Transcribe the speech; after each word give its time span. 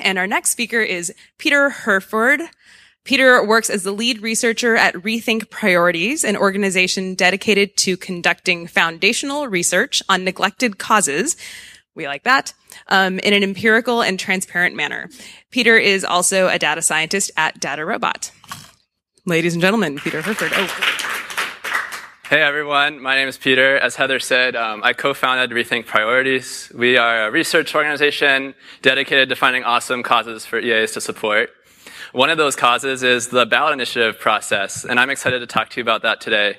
And 0.00 0.18
our 0.18 0.26
next 0.26 0.50
speaker 0.50 0.80
is 0.80 1.12
Peter 1.38 1.70
Hurford. 1.70 2.40
Peter 3.04 3.42
works 3.42 3.70
as 3.70 3.84
the 3.84 3.92
lead 3.92 4.20
researcher 4.20 4.76
at 4.76 4.94
Rethink 4.94 5.48
Priorities, 5.50 6.24
an 6.24 6.36
organization 6.36 7.14
dedicated 7.14 7.76
to 7.78 7.96
conducting 7.96 8.66
foundational 8.66 9.48
research 9.48 10.02
on 10.08 10.24
neglected 10.24 10.78
causes. 10.78 11.36
We 11.94 12.06
like 12.06 12.24
that. 12.24 12.52
Um, 12.88 13.18
in 13.20 13.32
an 13.32 13.42
empirical 13.42 14.02
and 14.02 14.20
transparent 14.20 14.76
manner. 14.76 15.08
Peter 15.50 15.76
is 15.76 16.04
also 16.04 16.48
a 16.48 16.58
data 16.58 16.82
scientist 16.82 17.30
at 17.36 17.58
DataRobot. 17.60 18.30
Ladies 19.24 19.54
and 19.54 19.62
gentlemen, 19.62 19.98
Peter 19.98 20.22
Hurford. 20.22 20.52
Oh. 20.54 20.97
Hey 22.28 22.42
everyone, 22.42 23.00
my 23.00 23.14
name 23.14 23.26
is 23.26 23.38
Peter. 23.38 23.78
As 23.78 23.96
Heather 23.96 24.20
said, 24.20 24.54
um, 24.54 24.82
I 24.84 24.92
co-founded 24.92 25.48
Rethink 25.48 25.86
Priorities. 25.86 26.70
We 26.74 26.98
are 26.98 27.28
a 27.28 27.30
research 27.30 27.74
organization 27.74 28.54
dedicated 28.82 29.30
to 29.30 29.34
finding 29.34 29.64
awesome 29.64 30.02
causes 30.02 30.44
for 30.44 30.58
EAs 30.58 30.92
to 30.92 31.00
support. 31.00 31.48
One 32.12 32.28
of 32.28 32.36
those 32.36 32.54
causes 32.54 33.02
is 33.02 33.28
the 33.28 33.46
ballot 33.46 33.72
initiative 33.72 34.20
process, 34.20 34.84
and 34.84 35.00
I'm 35.00 35.08
excited 35.08 35.38
to 35.38 35.46
talk 35.46 35.70
to 35.70 35.80
you 35.80 35.82
about 35.82 36.02
that 36.02 36.20
today. 36.20 36.58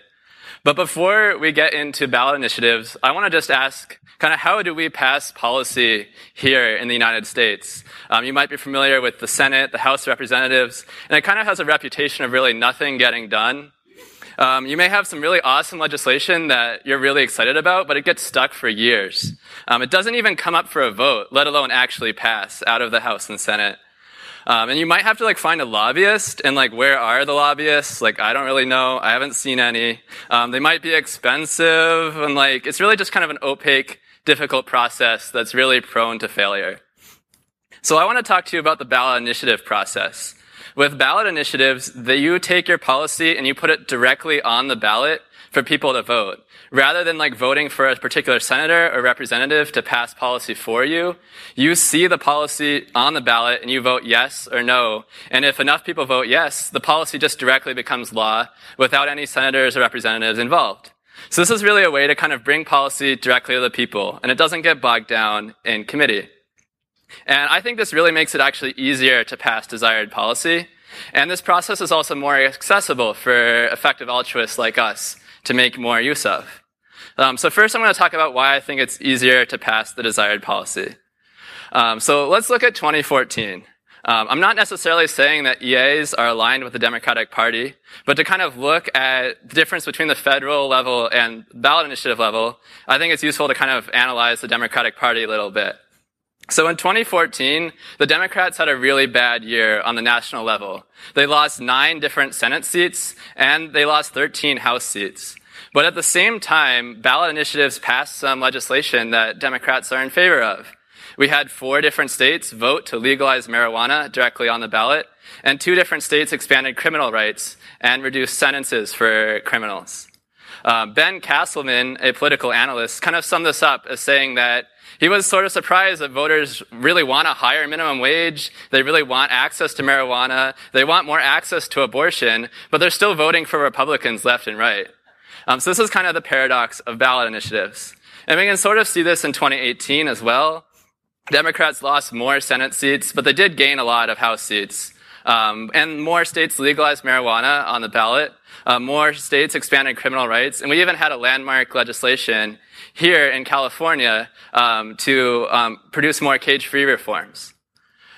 But 0.63 0.75
before 0.75 1.37
we 1.37 1.51
get 1.51 1.75
into 1.75 2.07
ballot 2.07 2.37
initiatives, 2.37 2.97
I 3.03 3.11
want 3.11 3.27
to 3.27 3.29
just 3.29 3.51
ask 3.51 3.95
kind 4.17 4.33
of 4.33 4.39
how 4.39 4.63
do 4.63 4.73
we 4.73 4.89
pass 4.89 5.31
policy 5.31 6.07
here 6.33 6.77
in 6.77 6.87
the 6.87 6.95
United 6.95 7.27
States? 7.27 7.83
Um, 8.09 8.25
you 8.25 8.33
might 8.33 8.49
be 8.49 8.57
familiar 8.57 9.01
with 9.01 9.19
the 9.19 9.27
Senate, 9.27 9.71
the 9.71 9.77
House 9.77 10.01
of 10.01 10.07
Representatives, 10.07 10.83
and 11.09 11.15
it 11.15 11.21
kind 11.21 11.37
of 11.37 11.45
has 11.45 11.59
a 11.59 11.65
reputation 11.65 12.25
of 12.25 12.31
really 12.31 12.53
nothing 12.53 12.97
getting 12.97 13.29
done. 13.29 13.71
Um, 14.39 14.65
you 14.65 14.77
may 14.77 14.87
have 14.87 15.05
some 15.05 15.19
really 15.19 15.41
awesome 15.41 15.79
legislation 15.79 16.47
that 16.47 16.85
you're 16.85 16.97
really 16.97 17.23
excited 17.23 17.57
about, 17.57 17.87
but 17.89 17.97
it 17.97 18.05
gets 18.05 18.21
stuck 18.21 18.53
for 18.53 18.69
years. 18.69 19.33
Um, 19.67 19.81
it 19.81 19.91
doesn't 19.91 20.15
even 20.15 20.37
come 20.37 20.55
up 20.55 20.69
for 20.69 20.81
a 20.81 20.91
vote, 20.91 21.27
let 21.31 21.45
alone 21.45 21.71
actually 21.71 22.13
pass 22.13 22.63
out 22.65 22.81
of 22.81 22.91
the 22.91 23.01
House 23.01 23.29
and 23.29 23.37
Senate. 23.37 23.77
Um, 24.47 24.69
and 24.69 24.79
you 24.79 24.85
might 24.85 25.01
have 25.01 25.17
to 25.17 25.25
like 25.25 25.37
find 25.37 25.59
a 25.59 25.65
lobbyist 25.65 26.41
and 26.45 26.55
like 26.55 26.71
where 26.71 26.97
are 26.97 27.25
the 27.25 27.33
lobbyists? 27.33 28.01
Like 28.01 28.21
I 28.21 28.31
don't 28.31 28.45
really 28.45 28.65
know. 28.65 28.97
I 28.97 29.11
haven't 29.11 29.35
seen 29.35 29.59
any. 29.59 29.99
Um, 30.29 30.51
they 30.51 30.61
might 30.61 30.81
be 30.81 30.93
expensive 30.93 32.17
and 32.17 32.33
like 32.33 32.65
it's 32.65 32.79
really 32.79 32.95
just 32.95 33.11
kind 33.11 33.25
of 33.25 33.29
an 33.29 33.39
opaque, 33.43 33.99
difficult 34.23 34.65
process 34.65 35.29
that's 35.29 35.53
really 35.53 35.81
prone 35.81 36.17
to 36.19 36.29
failure. 36.29 36.79
So 37.81 37.97
I 37.97 38.05
want 38.05 38.17
to 38.19 38.23
talk 38.23 38.45
to 38.45 38.55
you 38.55 38.61
about 38.61 38.79
the 38.79 38.85
ballot 38.85 39.21
initiative 39.21 39.65
process. 39.65 40.33
With 40.75 40.97
ballot 40.97 41.27
initiatives, 41.27 41.91
that 41.93 42.17
you 42.17 42.39
take 42.39 42.67
your 42.67 42.77
policy 42.77 43.37
and 43.37 43.45
you 43.45 43.55
put 43.55 43.69
it 43.69 43.87
directly 43.87 44.41
on 44.41 44.67
the 44.67 44.75
ballot 44.75 45.21
for 45.51 45.63
people 45.63 45.93
to 45.93 46.01
vote 46.01 46.43
rather 46.71 47.03
than 47.03 47.17
like 47.17 47.35
voting 47.35 47.69
for 47.69 47.87
a 47.87 47.95
particular 47.95 48.39
senator 48.39 48.91
or 48.93 49.01
representative 49.01 49.71
to 49.71 49.81
pass 49.81 50.13
policy 50.13 50.53
for 50.53 50.83
you, 50.83 51.15
you 51.55 51.75
see 51.75 52.07
the 52.07 52.17
policy 52.17 52.87
on 52.93 53.13
the 53.13 53.21
ballot 53.21 53.61
and 53.61 53.71
you 53.71 53.81
vote 53.81 54.03
yes 54.03 54.47
or 54.51 54.63
no. 54.63 55.05
And 55.31 55.45
if 55.45 55.59
enough 55.59 55.83
people 55.83 56.05
vote 56.05 56.27
yes, 56.27 56.69
the 56.69 56.79
policy 56.79 57.17
just 57.17 57.39
directly 57.39 57.73
becomes 57.73 58.13
law 58.13 58.47
without 58.77 59.09
any 59.09 59.25
senators 59.25 59.75
or 59.75 59.81
representatives 59.81 60.39
involved. 60.39 60.91
So 61.29 61.41
this 61.41 61.49
is 61.49 61.63
really 61.63 61.83
a 61.83 61.91
way 61.91 62.07
to 62.07 62.15
kind 62.15 62.33
of 62.33 62.43
bring 62.43 62.65
policy 62.65 63.15
directly 63.15 63.55
to 63.55 63.61
the 63.61 63.69
people 63.69 64.19
and 64.23 64.31
it 64.31 64.37
doesn't 64.37 64.61
get 64.61 64.81
bogged 64.81 65.07
down 65.07 65.55
in 65.65 65.85
committee. 65.85 66.29
And 67.25 67.49
I 67.49 67.61
think 67.61 67.77
this 67.77 67.93
really 67.93 68.11
makes 68.11 68.35
it 68.35 68.41
actually 68.41 68.73
easier 68.77 69.23
to 69.23 69.37
pass 69.37 69.67
desired 69.67 70.11
policy. 70.11 70.67
And 71.13 71.29
this 71.29 71.41
process 71.41 71.81
is 71.81 71.91
also 71.91 72.15
more 72.15 72.35
accessible 72.35 73.13
for 73.13 73.65
effective 73.67 74.09
altruists 74.09 74.57
like 74.57 74.77
us 74.77 75.17
to 75.43 75.53
make 75.53 75.77
more 75.77 76.01
use 76.01 76.25
of. 76.25 76.63
Um, 77.17 77.37
so 77.37 77.49
first 77.49 77.75
I'm 77.75 77.81
going 77.81 77.93
to 77.93 77.97
talk 77.97 78.13
about 78.13 78.33
why 78.33 78.55
I 78.55 78.59
think 78.59 78.81
it's 78.81 79.01
easier 79.01 79.45
to 79.45 79.57
pass 79.57 79.93
the 79.93 80.03
desired 80.03 80.41
policy. 80.41 80.95
Um, 81.71 81.99
so 81.99 82.27
let's 82.27 82.49
look 82.49 82.63
at 82.63 82.75
2014. 82.75 83.63
Um, 84.05 84.27
I'm 84.29 84.39
not 84.39 84.55
necessarily 84.55 85.07
saying 85.07 85.43
that 85.43 85.61
EAs 85.61 86.13
are 86.13 86.29
aligned 86.29 86.63
with 86.63 86.73
the 86.73 86.79
Democratic 86.79 87.31
Party, 87.31 87.75
but 88.05 88.15
to 88.15 88.23
kind 88.23 88.41
of 88.41 88.57
look 88.57 88.89
at 88.95 89.47
the 89.47 89.55
difference 89.55 89.85
between 89.85 90.07
the 90.07 90.15
federal 90.15 90.67
level 90.67 91.09
and 91.11 91.45
ballot 91.53 91.85
initiative 91.85 92.17
level, 92.17 92.59
I 92.87 92.97
think 92.97 93.13
it's 93.13 93.23
useful 93.23 93.49
to 93.49 93.53
kind 93.53 93.71
of 93.71 93.89
analyze 93.93 94.39
the 94.39 94.47
Democratic 94.47 94.95
Party 94.95 95.23
a 95.23 95.27
little 95.27 95.51
bit. 95.51 95.75
So 96.49 96.67
in 96.67 96.77
2014, 96.77 97.71
the 97.99 98.07
Democrats 98.07 98.57
had 98.57 98.69
a 98.69 98.77
really 98.77 99.05
bad 99.05 99.43
year 99.43 99.81
on 99.81 99.93
the 99.93 100.01
national 100.01 100.43
level. 100.43 100.83
They 101.13 101.27
lost 101.27 101.61
nine 101.61 101.99
different 101.99 102.33
Senate 102.33 102.65
seats 102.65 103.15
and 103.35 103.71
they 103.71 103.85
lost 103.85 104.13
13 104.13 104.57
House 104.57 104.83
seats. 104.83 105.35
But 105.73 105.85
at 105.85 105.93
the 105.93 106.03
same 106.03 106.39
time, 106.39 107.01
ballot 107.01 107.29
initiatives 107.29 107.77
passed 107.77 108.15
some 108.15 108.39
legislation 108.39 109.11
that 109.11 109.39
Democrats 109.39 109.91
are 109.91 110.01
in 110.01 110.09
favor 110.09 110.41
of. 110.41 110.73
We 111.17 111.27
had 111.27 111.51
four 111.51 111.81
different 111.81 112.11
states 112.11 112.51
vote 112.51 112.85
to 112.87 112.97
legalize 112.97 113.47
marijuana 113.47 114.11
directly 114.11 114.47
on 114.47 114.61
the 114.61 114.67
ballot, 114.67 115.05
and 115.43 115.59
two 115.59 115.75
different 115.75 116.03
states 116.03 116.33
expanded 116.33 116.77
criminal 116.77 117.11
rights 117.11 117.57
and 117.81 118.01
reduced 118.01 118.39
sentences 118.39 118.93
for 118.93 119.41
criminals. 119.41 120.07
Uh, 120.63 120.85
ben 120.85 121.21
Castleman, 121.21 121.97
a 122.01 122.13
political 122.13 122.51
analyst, 122.51 123.01
kind 123.01 123.15
of 123.15 123.25
summed 123.25 123.45
this 123.45 123.63
up 123.63 123.85
as 123.89 123.99
saying 123.99 124.35
that 124.35 124.67
he 124.99 125.07
was 125.07 125.25
sort 125.25 125.45
of 125.45 125.51
surprised 125.51 126.01
that 126.01 126.11
voters 126.11 126.61
really 126.71 127.03
want 127.03 127.27
a 127.27 127.33
higher 127.33 127.67
minimum 127.67 127.99
wage. 127.99 128.51
They 128.71 128.83
really 128.83 129.03
want 129.03 129.31
access 129.31 129.73
to 129.75 129.83
marijuana. 129.83 130.55
They 130.73 130.83
want 130.83 131.05
more 131.05 131.19
access 131.19 131.67
to 131.69 131.81
abortion, 131.81 132.49
but 132.69 132.79
they're 132.79 132.89
still 132.89 133.15
voting 133.15 133.45
for 133.45 133.59
Republicans 133.59 134.25
left 134.25 134.47
and 134.47 134.57
right. 134.57 134.87
Um, 135.47 135.59
so 135.59 135.69
this 135.69 135.79
is 135.79 135.89
kind 135.89 136.05
of 136.05 136.13
the 136.13 136.21
paradox 136.21 136.81
of 136.81 136.97
ballot 136.97 137.27
initiatives. 137.27 137.95
And 138.27 138.39
we 138.39 138.45
can 138.45 138.57
sort 138.57 138.77
of 138.77 138.87
see 138.87 139.01
this 139.01 139.23
in 139.23 139.31
2018 139.31 140.07
as 140.07 140.21
well. 140.21 140.65
Democrats 141.31 141.81
lost 141.81 142.11
more 142.11 142.39
Senate 142.39 142.73
seats, 142.73 143.13
but 143.13 143.23
they 143.23 143.33
did 143.33 143.55
gain 143.55 143.79
a 143.79 143.83
lot 143.83 144.09
of 144.09 144.17
House 144.17 144.41
seats. 144.41 144.93
Um, 145.29 145.69
and 145.75 146.01
more 146.01 146.25
states 146.25 146.57
legalized 146.57 147.03
marijuana 147.03 147.63
on 147.67 147.81
the 147.81 147.89
ballot. 147.89 148.33
Uh, 148.65 148.79
more 148.79 149.13
states 149.13 149.53
expanded 149.53 149.95
criminal 149.95 150.27
rights, 150.27 150.61
and 150.61 150.71
we 150.71 150.81
even 150.81 150.95
had 150.95 151.11
a 151.11 151.17
landmark 151.17 151.75
legislation 151.75 152.57
here 152.93 153.29
in 153.29 153.45
California 153.45 154.27
um, 154.53 154.95
to 154.97 155.47
um, 155.51 155.77
produce 155.91 156.19
more 156.19 156.39
cage-free 156.39 156.83
reforms. 156.83 157.53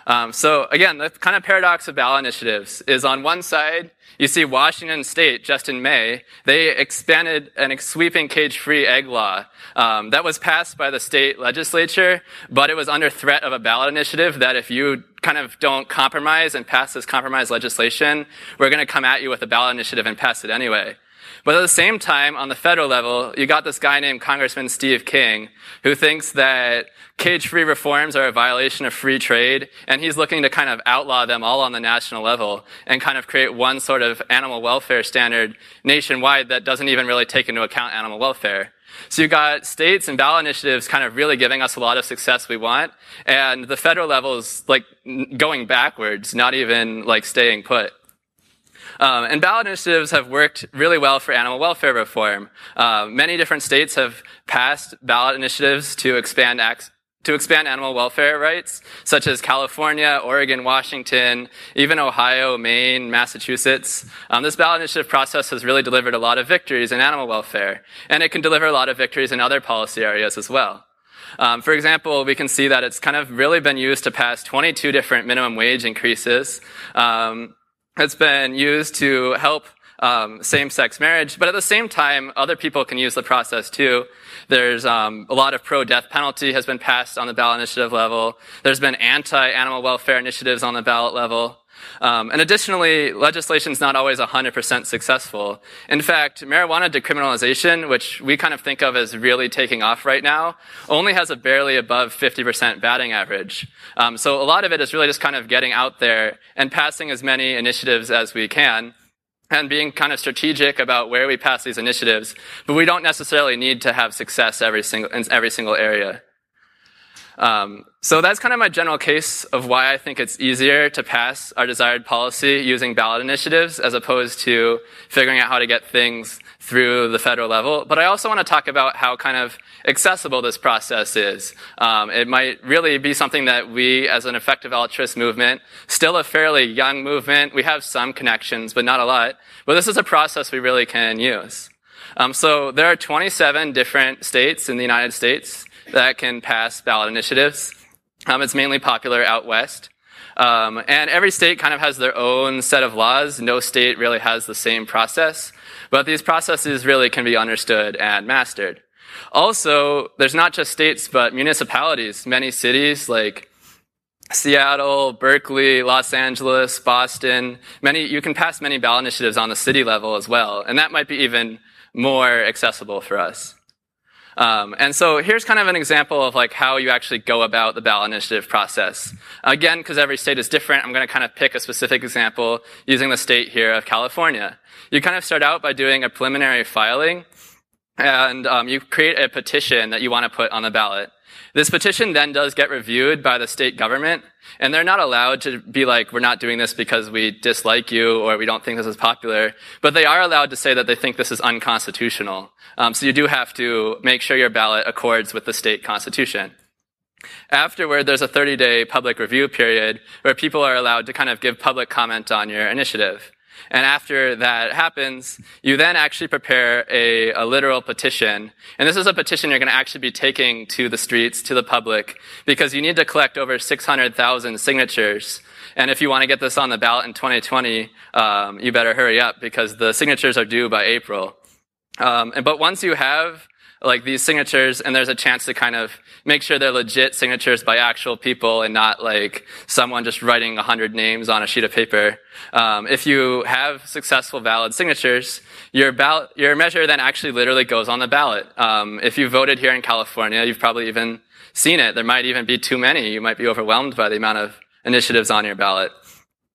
Um, 0.07 0.33
so 0.33 0.67
again, 0.71 0.97
the 0.97 1.09
kind 1.09 1.35
of 1.35 1.43
paradox 1.43 1.87
of 1.87 1.95
ballot 1.95 2.19
initiatives 2.19 2.81
is 2.87 3.05
on 3.05 3.23
one 3.23 3.41
side, 3.41 3.91
you 4.17 4.27
see 4.27 4.45
Washington 4.45 5.03
State 5.03 5.43
just 5.43 5.69
in 5.69 5.81
May, 5.81 6.23
they 6.45 6.75
expanded 6.75 7.51
a 7.57 7.77
sweeping 7.77 8.27
cage-free 8.27 8.85
egg 8.85 9.07
law 9.07 9.45
um, 9.75 10.09
that 10.11 10.23
was 10.23 10.37
passed 10.37 10.77
by 10.77 10.89
the 10.89 10.99
state 10.99 11.39
legislature, 11.39 12.21
but 12.49 12.69
it 12.69 12.75
was 12.75 12.89
under 12.89 13.09
threat 13.09 13.43
of 13.43 13.53
a 13.53 13.59
ballot 13.59 13.89
initiative 13.89 14.39
that 14.39 14.55
if 14.55 14.69
you 14.69 15.03
kind 15.21 15.37
of 15.37 15.57
don't 15.59 15.87
compromise 15.87 16.55
and 16.55 16.67
pass 16.67 16.93
this 16.93 17.05
compromise 17.05 17.49
legislation, 17.49 18.25
we're 18.59 18.69
going 18.69 18.85
to 18.85 18.91
come 18.91 19.05
at 19.05 19.21
you 19.21 19.29
with 19.29 19.41
a 19.41 19.47
ballot 19.47 19.73
initiative 19.73 20.05
and 20.05 20.17
pass 20.17 20.43
it 20.43 20.49
anyway. 20.49 20.95
But 21.43 21.55
at 21.55 21.61
the 21.61 21.67
same 21.67 21.99
time, 21.99 22.35
on 22.35 22.49
the 22.49 22.55
federal 22.55 22.87
level, 22.87 23.33
you 23.37 23.47
got 23.47 23.63
this 23.63 23.79
guy 23.79 23.99
named 23.99 24.21
Congressman 24.21 24.69
Steve 24.69 25.05
King, 25.05 25.49
who 25.83 25.95
thinks 25.95 26.31
that 26.33 26.87
cage-free 27.17 27.63
reforms 27.63 28.15
are 28.15 28.25
a 28.25 28.31
violation 28.31 28.85
of 28.85 28.93
free 28.93 29.19
trade, 29.19 29.69
and 29.87 30.01
he's 30.01 30.17
looking 30.17 30.41
to 30.43 30.49
kind 30.49 30.69
of 30.69 30.81
outlaw 30.85 31.25
them 31.25 31.43
all 31.43 31.61
on 31.61 31.71
the 31.71 31.79
national 31.79 32.23
level 32.23 32.65
and 32.87 33.01
kind 33.01 33.17
of 33.17 33.27
create 33.27 33.53
one 33.53 33.79
sort 33.79 34.01
of 34.01 34.21
animal 34.29 34.61
welfare 34.61 35.03
standard 35.03 35.55
nationwide 35.83 36.49
that 36.49 36.63
doesn't 36.63 36.89
even 36.89 37.05
really 37.05 37.25
take 37.25 37.49
into 37.49 37.61
account 37.61 37.93
animal 37.93 38.19
welfare. 38.19 38.73
So 39.09 39.21
you 39.21 39.27
got 39.27 39.65
states 39.65 40.07
and 40.07 40.17
ballot 40.17 40.45
initiatives 40.45 40.87
kind 40.87 41.03
of 41.03 41.15
really 41.15 41.37
giving 41.37 41.61
us 41.61 41.75
a 41.75 41.79
lot 41.79 41.97
of 41.97 42.05
success 42.05 42.49
we 42.49 42.57
want, 42.57 42.91
and 43.25 43.65
the 43.65 43.77
federal 43.77 44.07
level 44.07 44.37
is 44.37 44.63
like 44.67 44.85
going 45.37 45.65
backwards, 45.65 46.35
not 46.35 46.53
even 46.53 47.05
like 47.05 47.25
staying 47.25 47.63
put. 47.63 47.93
Um, 48.99 49.25
and 49.25 49.41
ballot 49.41 49.67
initiatives 49.67 50.11
have 50.11 50.27
worked 50.27 50.65
really 50.73 50.97
well 50.97 51.19
for 51.19 51.33
animal 51.33 51.59
welfare 51.59 51.93
reform. 51.93 52.49
Uh, 52.75 53.07
many 53.09 53.37
different 53.37 53.63
states 53.63 53.95
have 53.95 54.23
passed 54.47 54.95
ballot 55.01 55.35
initiatives 55.35 55.95
to 55.97 56.17
expand 56.17 56.59
ac- 56.59 56.91
to 57.23 57.35
expand 57.35 57.67
animal 57.67 57.93
welfare 57.93 58.39
rights, 58.39 58.81
such 59.03 59.27
as 59.27 59.41
California, 59.41 60.19
Oregon, 60.23 60.63
Washington, 60.63 61.49
even 61.75 61.99
Ohio, 61.99 62.57
Maine, 62.57 63.11
Massachusetts. 63.11 64.05
Um, 64.31 64.41
this 64.41 64.55
ballot 64.55 64.81
initiative 64.81 65.07
process 65.07 65.51
has 65.51 65.63
really 65.63 65.83
delivered 65.83 66.15
a 66.15 66.19
lot 66.19 66.39
of 66.39 66.47
victories 66.47 66.91
in 66.91 66.99
animal 66.99 67.27
welfare, 67.27 67.83
and 68.09 68.23
it 68.23 68.31
can 68.31 68.41
deliver 68.41 68.65
a 68.65 68.71
lot 68.71 68.89
of 68.89 68.97
victories 68.97 69.31
in 69.31 69.39
other 69.39 69.61
policy 69.61 70.03
areas 70.03 70.37
as 70.37 70.49
well. 70.49 70.83
Um, 71.39 71.61
for 71.61 71.73
example, 71.73 72.25
we 72.25 72.35
can 72.35 72.47
see 72.47 72.67
that 72.67 72.83
it's 72.83 72.99
kind 72.99 73.15
of 73.15 73.31
really 73.31 73.59
been 73.59 73.77
used 73.77 74.03
to 74.05 74.11
pass 74.11 74.43
22 74.43 74.91
different 74.91 75.27
minimum 75.27 75.55
wage 75.55 75.85
increases. 75.85 76.59
Um, 76.95 77.55
it's 77.97 78.15
been 78.15 78.55
used 78.55 78.95
to 78.95 79.33
help 79.33 79.65
um, 79.99 80.41
same-sex 80.41 80.99
marriage. 80.99 81.37
But 81.37 81.47
at 81.47 81.53
the 81.53 81.61
same 81.61 81.87
time, 81.87 82.31
other 82.35 82.55
people 82.55 82.83
can 82.85 82.97
use 82.97 83.13
the 83.13 83.23
process 83.23 83.69
too. 83.69 84.05
There's 84.47 84.85
um, 84.85 85.27
a 85.29 85.35
lot 85.35 85.53
of 85.53 85.63
pro-death 85.63 86.09
penalty 86.09 86.53
has 86.53 86.65
been 86.65 86.79
passed 86.79 87.17
on 87.17 87.27
the 87.27 87.33
ballot 87.33 87.59
initiative 87.59 87.91
level. 87.91 88.37
There's 88.63 88.79
been 88.79 88.95
anti-animal 88.95 89.81
welfare 89.83 90.17
initiatives 90.17 90.63
on 90.63 90.73
the 90.73 90.81
ballot 90.81 91.13
level. 91.13 91.60
Um, 92.01 92.31
and 92.31 92.41
additionally, 92.41 93.13
legislation 93.13 93.71
is 93.71 93.79
not 93.79 93.95
always 93.95 94.19
100% 94.19 94.85
successful. 94.85 95.61
In 95.89 96.01
fact, 96.01 96.41
marijuana 96.41 96.89
decriminalization, 96.89 97.89
which 97.89 98.21
we 98.21 98.37
kind 98.37 98.53
of 98.53 98.61
think 98.61 98.81
of 98.81 98.95
as 98.95 99.15
really 99.15 99.49
taking 99.49 99.81
off 99.81 100.05
right 100.05 100.23
now, 100.23 100.55
only 100.89 101.13
has 101.13 101.29
a 101.29 101.35
barely 101.35 101.75
above 101.77 102.13
50% 102.13 102.81
batting 102.81 103.11
average. 103.11 103.67
Um, 103.97 104.17
so 104.17 104.41
a 104.41 104.43
lot 104.43 104.63
of 104.63 104.71
it 104.71 104.81
is 104.81 104.93
really 104.93 105.07
just 105.07 105.21
kind 105.21 105.35
of 105.35 105.47
getting 105.47 105.71
out 105.71 105.99
there 105.99 106.39
and 106.55 106.71
passing 106.71 107.11
as 107.11 107.23
many 107.23 107.53
initiatives 107.53 108.09
as 108.11 108.33
we 108.33 108.47
can 108.47 108.93
and 109.51 109.69
being 109.69 109.91
kind 109.91 110.13
of 110.13 110.19
strategic 110.19 110.79
about 110.79 111.09
where 111.09 111.27
we 111.27 111.37
pass 111.37 111.63
these 111.63 111.77
initiatives, 111.77 112.33
but 112.65 112.73
we 112.73 112.85
don't 112.85 113.03
necessarily 113.03 113.57
need 113.57 113.81
to 113.81 113.93
have 113.93 114.13
success 114.13 114.61
every 114.61 114.81
single, 114.81 115.11
in 115.11 115.29
every 115.31 115.49
single 115.49 115.75
area. 115.75 116.23
Um, 117.41 117.85
so 118.01 118.21
that's 118.21 118.39
kind 118.39 118.53
of 118.53 118.59
my 118.59 118.69
general 118.69 118.99
case 118.99 119.45
of 119.45 119.65
why 119.65 119.91
I 119.91 119.97
think 119.97 120.19
it's 120.19 120.39
easier 120.39 120.91
to 120.91 121.01
pass 121.01 121.51
our 121.57 121.65
desired 121.65 122.05
policy 122.05 122.57
using 122.57 122.93
ballot 122.93 123.21
initiatives 123.21 123.79
as 123.79 123.95
opposed 123.95 124.39
to 124.41 124.79
figuring 125.09 125.39
out 125.39 125.47
how 125.47 125.57
to 125.57 125.65
get 125.65 125.83
things 125.83 126.39
through 126.59 127.11
the 127.11 127.17
federal 127.17 127.49
level. 127.49 127.83
But 127.85 127.97
I 127.97 128.05
also 128.05 128.29
want 128.29 128.39
to 128.39 128.43
talk 128.43 128.67
about 128.67 128.95
how 128.95 129.15
kind 129.15 129.37
of 129.37 129.57
accessible 129.87 130.43
this 130.43 130.57
process 130.57 131.15
is. 131.15 131.55
Um, 131.79 132.11
it 132.11 132.27
might 132.27 132.63
really 132.63 132.99
be 132.99 133.15
something 133.15 133.45
that 133.45 133.71
we, 133.71 134.07
as 134.07 134.25
an 134.25 134.35
effective 134.35 134.71
altruist 134.71 135.17
movement, 135.17 135.61
still 135.87 136.17
a 136.17 136.23
fairly 136.23 136.63
young 136.63 137.03
movement, 137.03 137.55
we 137.55 137.63
have 137.63 137.83
some 137.83 138.13
connections, 138.13 138.73
but 138.73 138.85
not 138.85 138.99
a 138.99 139.05
lot. 139.05 139.35
But 139.65 139.73
this 139.73 139.87
is 139.87 139.97
a 139.97 140.03
process 140.03 140.51
we 140.51 140.59
really 140.59 140.85
can 140.85 141.19
use. 141.19 141.71
Um, 142.17 142.33
so 142.33 142.71
there 142.71 142.85
are 142.85 142.95
27 142.95 143.73
different 143.73 144.25
states 144.25 144.69
in 144.69 144.77
the 144.77 144.83
United 144.83 145.13
States 145.13 145.65
that 145.91 146.17
can 146.17 146.41
pass 146.41 146.81
ballot 146.81 147.09
initiatives. 147.09 147.73
Um, 148.27 148.41
it's 148.41 148.55
mainly 148.55 148.79
popular 148.79 149.23
out 149.23 149.45
west. 149.45 149.89
Um, 150.37 150.81
and 150.87 151.09
every 151.09 151.31
state 151.31 151.59
kind 151.59 151.73
of 151.73 151.79
has 151.79 151.97
their 151.97 152.15
own 152.15 152.61
set 152.61 152.83
of 152.83 152.93
laws. 152.93 153.39
No 153.39 153.59
state 153.59 153.97
really 153.97 154.19
has 154.19 154.45
the 154.45 154.55
same 154.55 154.85
process, 154.85 155.51
but 155.89 156.05
these 156.05 156.21
processes 156.21 156.85
really 156.85 157.09
can 157.09 157.25
be 157.25 157.35
understood 157.35 157.95
and 157.95 158.25
mastered. 158.25 158.81
Also, 159.31 160.09
there's 160.17 160.35
not 160.35 160.53
just 160.53 160.71
states, 160.71 161.07
but 161.07 161.33
municipalities. 161.33 162.25
Many 162.25 162.51
cities 162.51 163.09
like 163.09 163.49
Seattle, 164.31 165.13
Berkeley, 165.13 165.83
Los 165.83 166.13
Angeles, 166.13 166.79
Boston, 166.79 167.59
many, 167.81 168.05
you 168.05 168.21
can 168.21 168.33
pass 168.33 168.61
many 168.61 168.77
ballot 168.77 169.03
initiatives 169.03 169.37
on 169.37 169.49
the 169.49 169.55
city 169.55 169.83
level 169.83 170.15
as 170.15 170.29
well. 170.29 170.63
And 170.65 170.79
that 170.79 170.91
might 170.91 171.07
be 171.07 171.17
even 171.17 171.59
more 171.93 172.29
accessible 172.43 173.01
for 173.01 173.17
us. 173.17 173.55
Um, 174.37 174.75
and 174.79 174.95
so 174.95 175.17
here's 175.17 175.43
kind 175.43 175.59
of 175.59 175.67
an 175.67 175.75
example 175.75 176.23
of 176.23 176.35
like 176.35 176.53
how 176.53 176.77
you 176.77 176.89
actually 176.89 177.19
go 177.19 177.41
about 177.41 177.75
the 177.75 177.81
ballot 177.81 178.11
initiative 178.11 178.47
process. 178.47 179.13
Again, 179.43 179.79
because 179.79 179.97
every 179.97 180.17
state 180.17 180.39
is 180.39 180.47
different, 180.47 180.85
I'm 180.85 180.93
going 180.93 181.05
to 181.05 181.11
kind 181.11 181.25
of 181.25 181.35
pick 181.35 181.55
a 181.55 181.59
specific 181.59 182.03
example 182.03 182.59
using 182.85 183.09
the 183.09 183.17
state 183.17 183.49
here 183.49 183.73
of 183.73 183.85
California. 183.85 184.57
You 184.89 185.01
kind 185.01 185.15
of 185.15 185.25
start 185.25 185.43
out 185.43 185.61
by 185.61 185.73
doing 185.73 186.03
a 186.03 186.09
preliminary 186.09 186.63
filing, 186.63 187.25
and 187.97 188.47
um, 188.47 188.67
you 188.67 188.79
create 188.79 189.19
a 189.19 189.29
petition 189.29 189.89
that 189.91 190.01
you 190.01 190.09
want 190.09 190.23
to 190.23 190.29
put 190.29 190.51
on 190.51 190.63
the 190.63 190.71
ballot. 190.71 191.11
This 191.53 191.69
petition 191.69 192.13
then 192.13 192.33
does 192.33 192.53
get 192.53 192.69
reviewed 192.69 193.21
by 193.21 193.37
the 193.37 193.47
state 193.47 193.77
government, 193.77 194.23
and 194.59 194.73
they're 194.73 194.83
not 194.83 194.99
allowed 194.99 195.41
to 195.41 195.59
be 195.59 195.85
like, 195.85 196.11
we're 196.11 196.19
not 196.19 196.39
doing 196.39 196.57
this 196.57 196.73
because 196.73 197.09
we 197.09 197.31
dislike 197.31 197.91
you 197.91 198.21
or 198.21 198.37
we 198.37 198.45
don't 198.45 198.63
think 198.63 198.77
this 198.77 198.87
is 198.87 198.97
popular, 198.97 199.53
but 199.81 199.93
they 199.93 200.05
are 200.05 200.21
allowed 200.21 200.49
to 200.49 200.55
say 200.55 200.73
that 200.73 200.87
they 200.87 200.95
think 200.95 201.17
this 201.17 201.31
is 201.31 201.41
unconstitutional. 201.41 202.51
Um, 202.77 202.93
so 202.93 203.05
you 203.05 203.13
do 203.13 203.27
have 203.27 203.53
to 203.55 203.97
make 204.03 204.21
sure 204.21 204.37
your 204.37 204.49
ballot 204.49 204.87
accords 204.87 205.33
with 205.33 205.45
the 205.45 205.53
state 205.53 205.83
constitution. 205.83 206.51
Afterward, 207.49 208.05
there's 208.05 208.21
a 208.21 208.27
30 208.27 208.55
day 208.55 208.85
public 208.85 209.19
review 209.19 209.47
period 209.47 209.99
where 210.21 210.33
people 210.33 210.63
are 210.63 210.75
allowed 210.75 211.05
to 211.05 211.13
kind 211.13 211.29
of 211.29 211.39
give 211.39 211.59
public 211.59 211.89
comment 211.89 212.31
on 212.31 212.49
your 212.49 212.67
initiative. 212.67 213.31
And 213.69 213.85
after 213.85 214.35
that 214.37 214.73
happens, 214.73 215.39
you 215.61 215.77
then 215.77 215.95
actually 215.95 216.27
prepare 216.27 216.85
a, 216.89 217.31
a 217.33 217.45
literal 217.45 217.81
petition. 217.81 218.51
And 218.77 218.87
this 218.87 218.97
is 218.97 219.07
a 219.07 219.13
petition 219.13 219.49
you're 219.49 219.59
going 219.59 219.69
to 219.69 219.73
actually 219.73 220.01
be 220.01 220.11
taking 220.11 220.65
to 220.67 220.89
the 220.89 220.97
streets, 220.97 221.41
to 221.43 221.53
the 221.53 221.63
public, 221.63 222.17
because 222.45 222.73
you 222.73 222.81
need 222.81 222.95
to 222.95 223.05
collect 223.05 223.37
over 223.37 223.59
600,000 223.59 224.57
signatures. 224.59 225.41
And 225.75 225.89
if 225.91 226.01
you 226.01 226.09
want 226.09 226.23
to 226.23 226.27
get 226.27 226.39
this 226.39 226.57
on 226.57 226.69
the 226.69 226.77
ballot 226.77 227.05
in 227.05 227.13
2020, 227.13 227.89
um, 228.13 228.59
you 228.59 228.71
better 228.71 228.93
hurry 228.93 229.19
up 229.19 229.39
because 229.39 229.77
the 229.77 229.93
signatures 229.93 230.37
are 230.37 230.45
due 230.45 230.69
by 230.69 230.83
April. 230.83 231.35
Um, 231.97 232.33
and, 232.35 232.43
but 232.43 232.59
once 232.59 232.83
you 232.83 232.95
have 232.95 233.47
like 233.83 234.03
these 234.03 234.21
signatures 234.21 234.79
and 234.81 234.95
there's 234.95 235.09
a 235.09 235.15
chance 235.15 235.45
to 235.45 235.53
kind 235.53 235.75
of 235.75 235.91
make 236.23 236.41
sure 236.41 236.59
they're 236.59 236.71
legit 236.71 237.15
signatures 237.15 237.63
by 237.63 237.77
actual 237.77 238.15
people 238.15 238.61
and 238.61 238.73
not 238.73 239.03
like 239.03 239.45
someone 239.67 240.03
just 240.03 240.21
writing 240.21 240.57
a 240.57 240.63
hundred 240.63 240.93
names 240.93 241.29
on 241.29 241.41
a 241.41 241.47
sheet 241.47 241.63
of 241.63 241.71
paper. 241.71 242.19
Um, 242.53 242.87
if 242.87 243.05
you 243.05 243.43
have 243.43 243.85
successful 243.87 244.39
valid 244.39 244.73
signatures, 244.73 245.41
your 245.71 245.91
ballot, 245.91 246.29
your 246.35 246.55
measure 246.55 246.85
then 246.85 246.99
actually 246.99 247.31
literally 247.31 247.65
goes 247.65 247.89
on 247.89 247.99
the 247.99 248.07
ballot. 248.07 248.47
Um, 248.57 248.99
if 249.01 249.17
you 249.17 249.29
voted 249.29 249.59
here 249.59 249.73
in 249.73 249.81
California, 249.81 250.43
you've 250.43 250.59
probably 250.59 250.87
even 250.87 251.21
seen 251.53 251.79
it. 251.79 251.95
There 251.95 252.03
might 252.03 252.25
even 252.25 252.45
be 252.45 252.57
too 252.57 252.77
many. 252.77 253.11
You 253.11 253.21
might 253.21 253.37
be 253.37 253.47
overwhelmed 253.47 253.95
by 253.95 254.09
the 254.09 254.17
amount 254.17 254.37
of 254.37 254.55
initiatives 254.85 255.29
on 255.31 255.45
your 255.45 255.55
ballot. 255.55 255.91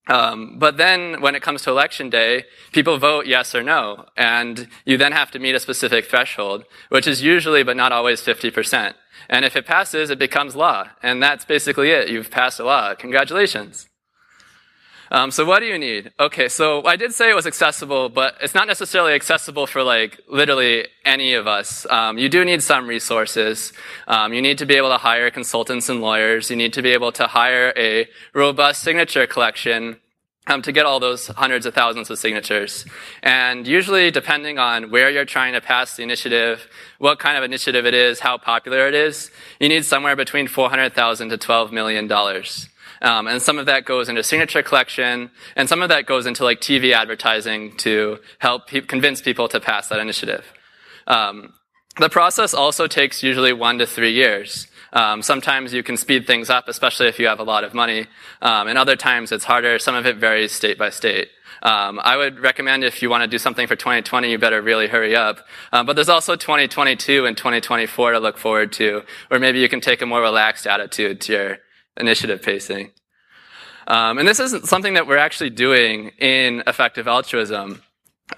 Um, 0.09 0.59
but 0.59 0.77
then 0.77 1.21
when 1.21 1.35
it 1.35 1.43
comes 1.43 1.63
to 1.63 1.71
election 1.71 2.11
day, 2.11 2.45
people 2.73 2.99
vote 2.99 3.27
yes 3.27 3.55
or 3.55 3.63
no. 3.63 4.07
And 4.17 4.69
you 4.85 4.97
then 4.97 5.13
have 5.13 5.31
to 5.33 5.39
meet 5.39 5.55
a 5.55 5.61
specific 5.61 6.07
threshold, 6.07 6.65
which 6.91 7.07
is 7.07 7.23
usually, 7.23 7.63
but 7.63 7.77
not 7.77 7.93
always 7.93 8.21
50%. 8.23 8.95
And 9.29 9.45
if 9.45 9.57
it 9.57 9.67
passes, 9.67 10.11
it 10.11 10.19
becomes 10.19 10.55
law. 10.55 10.89
And 11.03 11.23
that's 11.23 11.45
basically 11.45 11.91
it. 11.91 12.09
You've 12.09 12.31
passed 12.31 12.61
a 12.61 12.65
law. 12.65 12.95
Congratulations. 12.95 13.89
Um, 15.11 15.31
so 15.31 15.45
what 15.45 15.61
do 15.61 15.67
you 15.67 15.79
need? 15.79 16.13
Okay, 16.19 16.49
so 16.49 16.85
I 16.85 16.97
did 16.97 17.13
say 17.13 17.31
it 17.31 17.37
was 17.37 17.47
accessible, 17.47 18.09
but 18.09 18.37
it's 18.41 18.55
not 18.55 18.67
necessarily 18.67 19.15
accessible 19.15 19.67
for 19.67 19.83
like 19.83 20.21
literally 20.29 20.89
any 21.05 21.35
of 21.35 21.47
us. 21.47 21.87
Um, 21.91 22.19
you 22.19 22.29
do 22.29 22.45
need 22.45 22.63
some 22.63 22.87
resources. 22.87 23.73
Um, 24.09 24.33
you 24.33 24.43
need 24.43 24.59
to 24.59 24.67
be 24.67 24.75
able 24.75 24.91
to 24.91 24.99
hire 24.99 25.31
consultants 25.31 25.89
and 25.89 26.01
lawyers. 26.01 26.51
You 26.51 26.57
need 26.57 26.73
to 26.73 26.83
be 26.83 26.91
able 26.91 27.13
to 27.13 27.27
hire 27.27 27.73
a 27.77 28.09
robust 28.35 28.83
signature 28.83 29.27
collection 29.27 29.99
um, 30.49 30.63
to 30.63 30.73
get 30.73 30.87
all 30.87 31.01
those 31.01 31.27
hundreds 31.29 31.67
of 31.67 31.75
thousands 31.75 32.11
of 32.11 32.19
signatures. 32.19 32.85
And 33.23 33.67
usually, 33.67 34.11
depending 34.11 34.59
on 34.59 34.91
where 34.91 35.11
you're 35.11 35.25
trying 35.25 35.55
to 35.55 35.61
pass 35.61 35.97
the 35.97 36.03
initiative, 36.03 36.69
what 36.99 37.19
kind 37.19 37.37
of 37.37 37.45
initiative 37.45 37.85
it 37.87 37.95
is, 37.95 38.21
how 38.21 38.39
popular 38.39 38.87
it 38.87 38.95
is, 38.95 39.31
you 39.61 39.69
need 39.69 39.85
somewhere 39.85 40.17
between 40.17 40.47
400,000 40.47 41.29
to 41.31 41.37
12 41.37 41.73
million 41.73 42.07
dollars. 42.07 42.69
Um, 43.03 43.27
and 43.27 43.41
some 43.41 43.59
of 43.59 43.67
that 43.67 43.85
goes 43.85 44.09
into 44.09 44.23
signature 44.23 44.63
collection, 44.63 45.31
and 45.55 45.69
some 45.69 45.83
of 45.83 45.89
that 45.89 46.07
goes 46.07 46.27
into 46.27 46.45
like 46.45 46.61
TV 46.61 46.93
advertising 46.93 47.77
to 47.79 48.19
help 48.39 48.69
pe- 48.69 48.81
convince 48.83 49.21
people 49.21 49.49
to 49.49 49.61
pass 49.61 49.89
that 49.89 49.99
initiative. 49.99 50.45
Um, 51.07 51.55
the 51.99 52.09
process 52.11 52.53
also 52.53 52.87
takes 52.87 53.23
usually 53.23 53.53
one 53.53 53.79
to 53.79 53.87
three 53.87 54.13
years. 54.13 54.67
Um, 54.93 55.23
sometimes 55.23 55.73
you 55.73 55.83
can 55.83 55.97
speed 55.97 56.27
things 56.27 56.51
up, 56.51 56.69
especially 56.69 57.09
if 57.09 57.19
you 57.19 57.27
have 57.27 57.41
a 57.41 57.45
lot 57.45 57.65
of 57.65 57.75
money, 57.75 58.07
um, 58.43 58.69
and 58.69 58.79
other 58.79 58.97
times 58.97 59.33
it's 59.33 59.45
harder. 59.45 59.79
Some 59.79 59.95
of 59.95 60.07
it 60.07 60.17
varies 60.17 60.53
state 60.53 60.79
by 60.79 60.91
state. 60.91 61.29
Um, 61.63 62.01
I 62.03 62.17
would 62.17 62.41
recommend 62.41 62.85
if 62.85 63.03
you 63.03 63.11
want 63.11 63.23
to 63.23 63.29
do 63.29 63.39
something 63.39 63.67
for 63.67 63.77
2020, 63.77 64.31
you 64.31 64.39
better 64.39 64.61
really 64.61 64.89
hurry 64.89 65.17
up. 65.17 65.41
Um, 65.73 65.87
but 65.87 65.97
there's 65.97 66.09
also 66.09 66.37
2022 66.37 67.25
and 67.25 67.37
2024 67.37 68.13
to 68.13 68.19
look 68.19 68.39
forward 68.39 68.73
to, 68.75 69.03
or 69.31 69.39
maybe 69.39 69.59
you 69.59 69.69
can 69.69 69.81
take 69.81 70.03
a 70.03 70.07
more 70.07 70.21
relaxed 70.21 70.67
attitude 70.67 71.21
to 71.23 71.33
your 71.33 71.59
initiative 71.97 72.43
pacing. 72.43 72.93
Um, 73.87 74.19
and 74.19 74.27
this 74.27 74.41
isn't 74.41 74.67
something 74.67 74.95
that 74.95 75.07
we're 75.07 75.17
actually 75.17 75.51
doing 75.51 76.11
in 76.19 76.63
effective 76.67 77.07
altruism. 77.07 77.83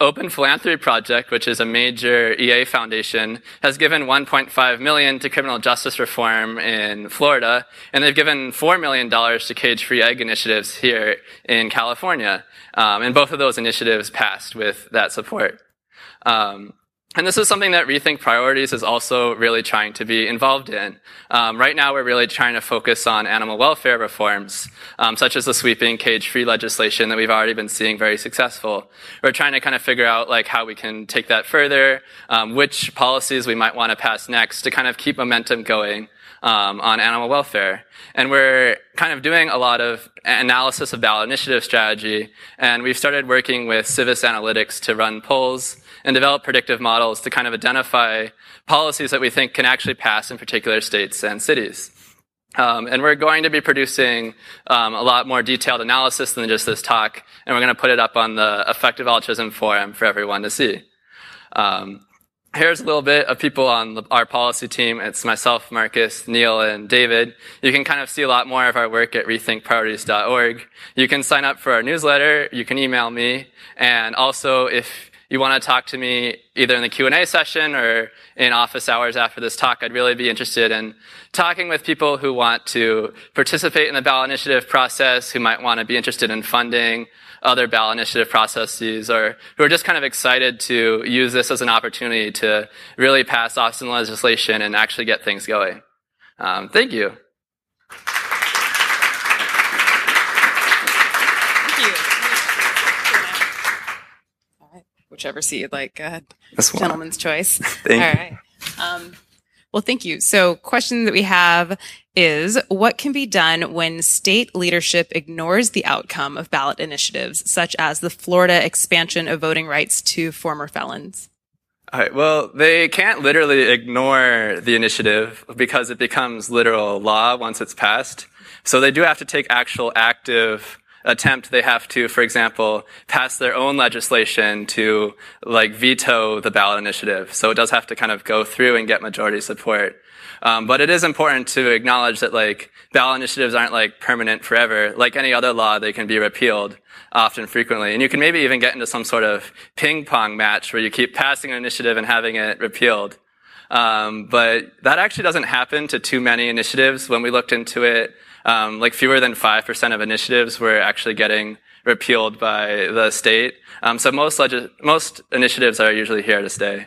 Open 0.00 0.28
Philanthropy 0.28 0.76
Project, 0.76 1.30
which 1.30 1.48
is 1.48 1.60
a 1.60 1.64
major 1.64 2.34
EA 2.34 2.66
foundation, 2.66 3.42
has 3.62 3.78
given 3.78 4.02
1.5 4.02 4.80
million 4.80 5.18
to 5.18 5.30
criminal 5.30 5.58
justice 5.58 5.98
reform 5.98 6.58
in 6.58 7.08
Florida, 7.08 7.64
and 7.94 8.04
they've 8.04 8.14
given 8.14 8.52
$4 8.52 8.78
million 8.78 9.08
to 9.08 9.54
cage-free 9.54 10.02
egg 10.02 10.20
initiatives 10.20 10.76
here 10.76 11.16
in 11.48 11.70
California. 11.70 12.44
Um, 12.74 13.00
and 13.00 13.14
both 13.14 13.32
of 13.32 13.38
those 13.38 13.56
initiatives 13.56 14.10
passed 14.10 14.54
with 14.54 14.88
that 14.92 15.10
support. 15.10 15.62
Um, 16.26 16.74
and 17.16 17.26
this 17.26 17.38
is 17.38 17.48
something 17.48 17.70
that 17.70 17.86
Rethink 17.86 18.20
Priorities 18.20 18.74
is 18.74 18.82
also 18.82 19.34
really 19.34 19.62
trying 19.62 19.94
to 19.94 20.04
be 20.04 20.28
involved 20.28 20.68
in. 20.68 21.00
Um, 21.30 21.58
right 21.58 21.74
now, 21.74 21.94
we're 21.94 22.04
really 22.04 22.26
trying 22.26 22.52
to 22.52 22.60
focus 22.60 23.06
on 23.06 23.26
animal 23.26 23.56
welfare 23.56 23.98
reforms, 23.98 24.68
um, 24.98 25.16
such 25.16 25.34
as 25.34 25.46
the 25.46 25.54
sweeping 25.54 25.96
cage-free 25.96 26.44
legislation 26.44 27.08
that 27.08 27.16
we've 27.16 27.30
already 27.30 27.54
been 27.54 27.70
seeing 27.70 27.96
very 27.96 28.18
successful. 28.18 28.90
We're 29.22 29.32
trying 29.32 29.52
to 29.52 29.60
kind 29.60 29.74
of 29.74 29.80
figure 29.80 30.04
out 30.04 30.28
like 30.28 30.48
how 30.48 30.66
we 30.66 30.74
can 30.74 31.06
take 31.06 31.28
that 31.28 31.46
further, 31.46 32.02
um, 32.28 32.54
which 32.54 32.94
policies 32.94 33.46
we 33.46 33.54
might 33.54 33.74
want 33.74 33.90
to 33.90 33.96
pass 33.96 34.28
next 34.28 34.60
to 34.62 34.70
kind 34.70 34.86
of 34.86 34.98
keep 34.98 35.16
momentum 35.16 35.62
going 35.62 36.08
um, 36.42 36.80
on 36.80 37.00
animal 37.00 37.28
welfare. 37.28 37.84
And 38.14 38.30
we're 38.30 38.76
kind 38.96 39.12
of 39.12 39.22
doing 39.22 39.48
a 39.48 39.56
lot 39.56 39.80
of 39.80 40.08
analysis 40.24 40.92
of 40.92 41.00
ballot 41.00 41.28
initiative 41.28 41.64
strategy. 41.64 42.30
And 42.58 42.82
we've 42.82 42.98
started 42.98 43.28
working 43.28 43.66
with 43.66 43.86
Civis 43.86 44.22
Analytics 44.22 44.80
to 44.82 44.94
run 44.94 45.20
polls 45.20 45.76
and 46.04 46.14
develop 46.14 46.44
predictive 46.44 46.80
models 46.80 47.20
to 47.22 47.30
kind 47.30 47.46
of 47.46 47.54
identify 47.54 48.28
policies 48.66 49.10
that 49.10 49.20
we 49.20 49.30
think 49.30 49.54
can 49.54 49.64
actually 49.64 49.94
pass 49.94 50.30
in 50.30 50.38
particular 50.38 50.80
states 50.80 51.24
and 51.24 51.42
cities. 51.42 51.90
Um, 52.56 52.86
and 52.86 53.02
we're 53.02 53.14
going 53.14 53.42
to 53.42 53.50
be 53.50 53.60
producing 53.60 54.34
um, 54.68 54.94
a 54.94 55.02
lot 55.02 55.28
more 55.28 55.42
detailed 55.42 55.80
analysis 55.80 56.32
than 56.32 56.48
just 56.48 56.66
this 56.66 56.80
talk, 56.80 57.22
and 57.46 57.54
we're 57.54 57.60
going 57.60 57.74
to 57.74 57.80
put 57.80 57.90
it 57.90 58.00
up 58.00 58.16
on 58.16 58.36
the 58.36 58.64
Effective 58.66 59.06
Altruism 59.06 59.50
Forum 59.50 59.92
for 59.92 60.06
everyone 60.06 60.42
to 60.42 60.50
see. 60.50 60.82
Um, 61.52 62.06
here's 62.58 62.80
a 62.80 62.84
little 62.84 63.02
bit 63.02 63.26
of 63.26 63.38
people 63.38 63.66
on 63.66 63.94
the, 63.94 64.02
our 64.10 64.26
policy 64.26 64.68
team. 64.68 65.00
It's 65.00 65.24
myself, 65.24 65.70
Marcus, 65.70 66.26
Neil, 66.26 66.60
and 66.60 66.88
David. 66.88 67.34
You 67.62 67.72
can 67.72 67.84
kind 67.84 68.00
of 68.00 68.10
see 68.10 68.22
a 68.22 68.28
lot 68.28 68.46
more 68.46 68.68
of 68.68 68.76
our 68.76 68.88
work 68.88 69.14
at 69.14 69.26
rethinkpriorities.org. 69.26 70.66
You 70.96 71.08
can 71.08 71.22
sign 71.22 71.44
up 71.44 71.60
for 71.60 71.72
our 71.72 71.82
newsletter. 71.82 72.48
You 72.52 72.64
can 72.64 72.76
email 72.76 73.10
me. 73.10 73.46
And 73.76 74.14
also, 74.16 74.66
if 74.66 75.10
you 75.30 75.38
want 75.38 75.60
to 75.60 75.66
talk 75.66 75.86
to 75.86 75.98
me 75.98 76.36
either 76.56 76.74
in 76.74 76.80
the 76.80 76.88
Q&A 76.88 77.26
session 77.26 77.74
or 77.74 78.10
in 78.36 78.52
office 78.52 78.88
hours 78.88 79.16
after 79.16 79.40
this 79.40 79.56
talk, 79.56 79.78
I'd 79.82 79.92
really 79.92 80.14
be 80.14 80.30
interested 80.30 80.70
in 80.70 80.94
talking 81.32 81.68
with 81.68 81.84
people 81.84 82.16
who 82.16 82.32
want 82.32 82.64
to 82.66 83.12
participate 83.34 83.88
in 83.88 83.94
the 83.94 84.02
ballot 84.02 84.30
initiative 84.30 84.68
process, 84.68 85.30
who 85.30 85.40
might 85.40 85.62
want 85.62 85.80
to 85.80 85.84
be 85.84 85.96
interested 85.96 86.30
in 86.30 86.42
funding 86.42 87.06
other 87.42 87.68
ballot 87.68 87.98
initiative 87.98 88.28
processes, 88.28 89.10
or 89.10 89.36
who 89.56 89.64
are 89.64 89.68
just 89.68 89.84
kind 89.84 89.98
of 89.98 90.02
excited 90.02 90.58
to 90.58 91.04
use 91.06 91.32
this 91.32 91.50
as 91.50 91.62
an 91.62 91.68
opportunity 91.68 92.32
to 92.32 92.68
really 92.96 93.22
pass 93.22 93.56
awesome 93.56 93.88
legislation 93.88 94.60
and 94.62 94.74
actually 94.74 95.04
get 95.04 95.22
things 95.22 95.46
going. 95.46 95.82
Um, 96.38 96.68
thank 96.68 96.92
you. 96.92 97.12
Whichever 105.18 105.42
seat 105.42 105.58
you'd 105.58 105.72
like. 105.72 105.96
Go 105.96 106.04
ahead. 106.04 106.24
This 106.54 106.72
one. 106.72 106.80
Gentleman's 106.80 107.16
choice. 107.16 107.58
Thank 107.82 108.02
All 108.02 108.12
right. 108.12 108.38
Um, 108.80 109.14
well, 109.72 109.82
thank 109.82 110.04
you. 110.04 110.20
So, 110.20 110.54
question 110.56 111.04
that 111.04 111.12
we 111.12 111.22
have 111.22 111.76
is 112.16 112.58
what 112.68 112.96
can 112.98 113.12
be 113.12 113.26
done 113.26 113.74
when 113.74 114.00
state 114.00 114.54
leadership 114.54 115.08
ignores 115.10 115.70
the 115.70 115.84
outcome 115.84 116.38
of 116.38 116.50
ballot 116.50 116.80
initiatives, 116.80 117.48
such 117.50 117.76
as 117.78 118.00
the 118.00 118.08
Florida 118.10 118.64
expansion 118.64 119.28
of 119.28 119.40
voting 119.40 119.66
rights 119.66 120.00
to 120.02 120.32
former 120.32 120.68
felons? 120.68 121.28
All 121.92 122.00
right. 122.00 122.14
Well, 122.14 122.50
they 122.54 122.88
can't 122.88 123.20
literally 123.20 123.70
ignore 123.70 124.60
the 124.60 124.74
initiative 124.74 125.44
because 125.56 125.90
it 125.90 125.98
becomes 125.98 126.50
literal 126.50 127.00
law 127.00 127.36
once 127.36 127.60
it's 127.60 127.74
passed. 127.74 128.26
So 128.64 128.80
they 128.80 128.90
do 128.90 129.02
have 129.02 129.18
to 129.18 129.24
take 129.24 129.46
actual 129.50 129.92
active 129.94 130.78
attempt, 131.08 131.50
they 131.50 131.62
have 131.62 131.88
to, 131.88 132.06
for 132.06 132.22
example, 132.22 132.86
pass 133.08 133.38
their 133.38 133.54
own 133.54 133.76
legislation 133.76 134.66
to 134.66 135.14
like 135.44 135.72
veto 135.74 136.40
the 136.40 136.50
ballot 136.50 136.78
initiative. 136.78 137.34
So 137.34 137.50
it 137.50 137.54
does 137.54 137.70
have 137.70 137.86
to 137.88 137.96
kind 137.96 138.12
of 138.12 138.22
go 138.24 138.44
through 138.44 138.76
and 138.76 138.86
get 138.86 139.02
majority 139.02 139.40
support. 139.40 139.96
Um, 140.42 140.66
but 140.68 140.80
it 140.80 140.90
is 140.90 141.02
important 141.02 141.48
to 141.48 141.70
acknowledge 141.70 142.20
that 142.20 142.32
like 142.32 142.70
ballot 142.92 143.16
initiatives 143.16 143.54
aren't 143.54 143.72
like 143.72 143.98
permanent 143.98 144.44
forever. 144.44 144.94
Like 144.96 145.16
any 145.16 145.32
other 145.32 145.52
law, 145.52 145.78
they 145.78 145.92
can 145.92 146.06
be 146.06 146.18
repealed 146.18 146.76
often 147.10 147.46
frequently. 147.46 147.94
And 147.94 148.02
you 148.02 148.08
can 148.08 148.20
maybe 148.20 148.40
even 148.40 148.60
get 148.60 148.74
into 148.74 148.86
some 148.86 149.02
sort 149.02 149.24
of 149.24 149.52
ping 149.76 150.04
pong 150.04 150.36
match 150.36 150.72
where 150.72 150.82
you 150.82 150.90
keep 150.90 151.14
passing 151.14 151.50
an 151.50 151.56
initiative 151.56 151.96
and 151.96 152.06
having 152.06 152.36
it 152.36 152.60
repealed. 152.60 153.18
Um, 153.70 154.26
but 154.26 154.72
that 154.82 154.98
actually 154.98 155.24
doesn't 155.24 155.44
happen 155.44 155.88
to 155.88 155.98
too 155.98 156.20
many 156.20 156.48
initiatives. 156.48 157.08
When 157.08 157.22
we 157.22 157.30
looked 157.30 157.52
into 157.52 157.82
it, 157.82 158.14
um, 158.48 158.80
like 158.80 158.94
fewer 158.94 159.20
than 159.20 159.34
5% 159.34 159.94
of 159.94 160.00
initiatives 160.00 160.58
were 160.58 160.80
actually 160.80 161.14
getting 161.14 161.58
repealed 161.84 162.38
by 162.38 162.88
the 162.88 163.10
state. 163.10 163.54
Um, 163.82 163.98
so 163.98 164.10
most 164.10 164.38
legis- 164.38 164.70
most 164.82 165.20
initiatives 165.30 165.78
are 165.80 165.92
usually 165.92 166.22
here 166.22 166.40
to 166.40 166.48
stay. 166.48 166.86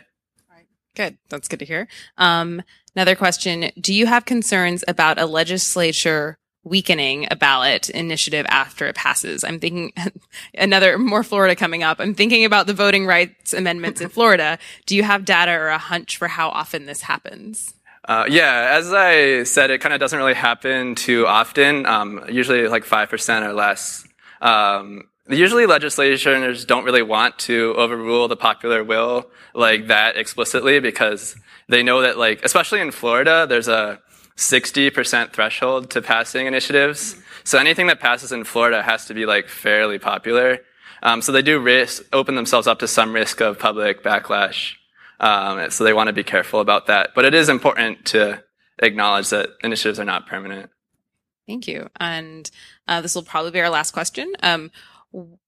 Right. 0.50 0.66
Good. 0.96 1.18
That's 1.28 1.46
good 1.46 1.60
to 1.60 1.64
hear. 1.64 1.86
Um, 2.18 2.62
another 2.96 3.14
question. 3.14 3.70
Do 3.80 3.94
you 3.94 4.06
have 4.06 4.24
concerns 4.24 4.82
about 4.88 5.20
a 5.20 5.26
legislature 5.26 6.36
weakening 6.64 7.26
a 7.30 7.36
ballot 7.36 7.90
initiative 7.90 8.44
after 8.48 8.88
it 8.88 8.96
passes? 8.96 9.44
I'm 9.44 9.60
thinking 9.60 9.92
another 10.54 10.98
more 10.98 11.22
Florida 11.22 11.54
coming 11.54 11.84
up. 11.84 12.00
I'm 12.00 12.14
thinking 12.14 12.44
about 12.44 12.66
the 12.66 12.74
voting 12.74 13.06
rights 13.06 13.52
amendments 13.52 14.00
in 14.00 14.08
Florida. 14.16 14.58
Do 14.86 14.96
you 14.96 15.04
have 15.04 15.24
data 15.24 15.52
or 15.52 15.68
a 15.68 15.78
hunch 15.78 16.16
for 16.16 16.26
how 16.26 16.48
often 16.48 16.86
this 16.86 17.02
happens? 17.02 17.74
Uh, 18.04 18.24
yeah, 18.28 18.76
as 18.76 18.92
I 18.92 19.44
said, 19.44 19.70
it 19.70 19.80
kind 19.80 19.94
of 19.94 20.00
doesn't 20.00 20.18
really 20.18 20.34
happen 20.34 20.94
too 20.94 21.26
often. 21.26 21.86
Um, 21.86 22.24
usually, 22.28 22.66
like 22.68 22.84
five 22.84 23.08
percent 23.08 23.44
or 23.44 23.52
less. 23.52 24.04
Um, 24.40 25.04
usually, 25.28 25.66
legislators 25.66 26.64
don't 26.64 26.84
really 26.84 27.02
want 27.02 27.38
to 27.40 27.74
overrule 27.76 28.26
the 28.26 28.36
popular 28.36 28.82
will 28.82 29.30
like 29.54 29.86
that 29.86 30.16
explicitly 30.16 30.80
because 30.80 31.36
they 31.68 31.82
know 31.82 32.02
that, 32.02 32.18
like, 32.18 32.44
especially 32.44 32.80
in 32.80 32.90
Florida, 32.90 33.46
there's 33.48 33.68
a 33.68 34.00
60% 34.36 35.32
threshold 35.32 35.90
to 35.90 36.02
passing 36.02 36.46
initiatives. 36.46 37.16
So 37.44 37.58
anything 37.58 37.86
that 37.86 38.00
passes 38.00 38.32
in 38.32 38.44
Florida 38.44 38.82
has 38.82 39.06
to 39.06 39.14
be 39.14 39.26
like 39.26 39.48
fairly 39.48 39.98
popular. 39.98 40.60
Um, 41.02 41.20
so 41.22 41.32
they 41.32 41.42
do 41.42 41.58
risk 41.58 42.02
open 42.12 42.34
themselves 42.34 42.66
up 42.66 42.78
to 42.80 42.88
some 42.88 43.12
risk 43.12 43.40
of 43.40 43.58
public 43.58 44.02
backlash. 44.02 44.74
Um, 45.22 45.70
so 45.70 45.84
they 45.84 45.92
want 45.92 46.08
to 46.08 46.12
be 46.12 46.24
careful 46.24 46.60
about 46.60 46.88
that. 46.88 47.10
But 47.14 47.24
it 47.24 47.32
is 47.32 47.48
important 47.48 48.04
to 48.06 48.42
acknowledge 48.80 49.30
that 49.30 49.50
initiatives 49.62 49.98
are 49.98 50.04
not 50.04 50.26
permanent. 50.26 50.70
Thank 51.46 51.66
you. 51.68 51.88
And 51.98 52.50
uh, 52.88 53.00
this 53.00 53.14
will 53.14 53.22
probably 53.22 53.52
be 53.52 53.60
our 53.60 53.70
last 53.70 53.92
question. 53.92 54.32
Um, 54.42 54.70